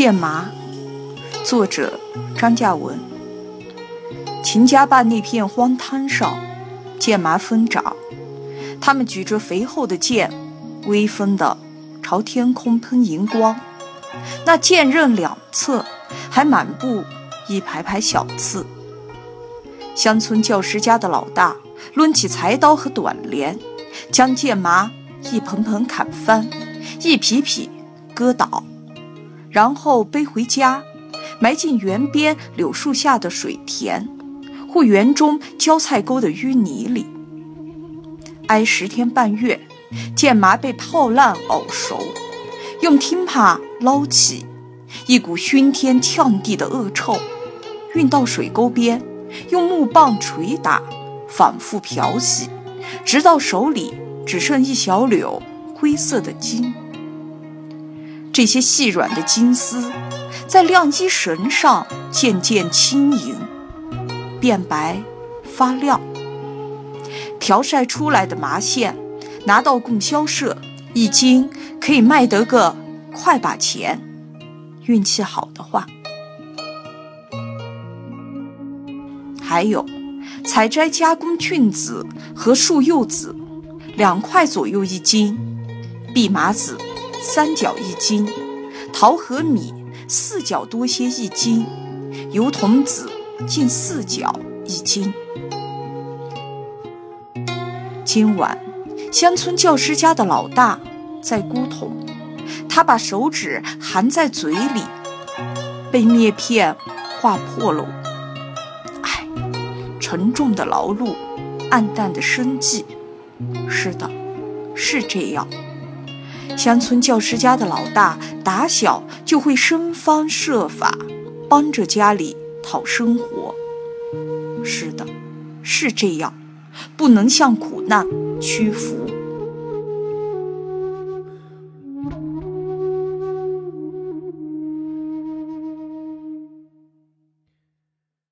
[0.00, 0.50] 剑麻，
[1.44, 2.00] 作者
[2.34, 2.98] 张嘉文。
[4.42, 6.40] 秦家坝那片荒滩上，
[6.98, 7.94] 剑麻疯长，
[8.80, 10.32] 他们举着肥厚的剑，
[10.86, 11.58] 威风的
[12.02, 13.60] 朝天空喷银光。
[14.46, 15.84] 那剑刃两侧
[16.30, 17.04] 还满布
[17.46, 18.64] 一排排小刺。
[19.94, 21.54] 乡村教师家的老大
[21.92, 23.58] 抡起柴刀和短镰，
[24.10, 24.90] 将剑麻
[25.30, 26.48] 一盆盆砍翻，
[27.02, 27.68] 一匹匹
[28.14, 28.64] 割倒。
[29.50, 30.82] 然后背回家，
[31.40, 34.08] 埋进园边柳树下的水田，
[34.72, 37.06] 或园中浇菜沟的淤泥里。
[38.46, 39.60] 挨十天半月，
[40.16, 41.98] 剑麻被泡烂熬熟，
[42.80, 44.46] 用听耙捞起，
[45.06, 47.16] 一股熏天呛地的恶臭，
[47.94, 49.02] 运到水沟边，
[49.50, 50.82] 用木棒捶打，
[51.28, 52.48] 反复漂洗，
[53.04, 53.94] 直到手里
[54.26, 55.40] 只剩一小绺
[55.74, 56.72] 灰色的筋。
[58.32, 59.90] 这些细软的金丝，
[60.46, 63.36] 在晾衣绳上渐渐轻盈，
[64.40, 65.02] 变白
[65.44, 66.00] 发亮。
[67.38, 68.96] 调晒出来的麻线，
[69.44, 70.56] 拿到供销社，
[70.94, 72.76] 一斤可以卖得个
[73.12, 74.00] 快把钱。
[74.86, 75.86] 运气好的话，
[79.42, 79.84] 还有
[80.44, 83.34] 采摘加工菌子和树柚子，
[83.96, 85.36] 两块左右一斤；
[86.14, 86.78] 蓖麻子。
[87.22, 88.26] 三角一斤，
[88.94, 89.74] 桃和米
[90.08, 91.66] 四角多些一斤，
[92.32, 93.10] 油桐子
[93.46, 95.12] 近四角一斤。
[98.06, 98.58] 今晚，
[99.12, 100.80] 乡村教师家的老大
[101.20, 101.94] 在咕桶，
[102.70, 104.82] 他把手指含在嘴里，
[105.92, 106.74] 被篾片
[107.20, 107.86] 划破了。
[109.02, 109.28] 唉，
[110.00, 111.14] 沉重的劳碌，
[111.70, 112.86] 暗淡的生计。
[113.68, 114.10] 是的，
[114.74, 115.46] 是这样。
[116.56, 120.96] 乡村教师家的老大，打小就会生方设法
[121.48, 123.54] 帮着家里讨生活。
[124.64, 125.06] 是的，
[125.62, 126.34] 是这样，
[126.96, 128.06] 不能向苦难
[128.40, 129.19] 屈服。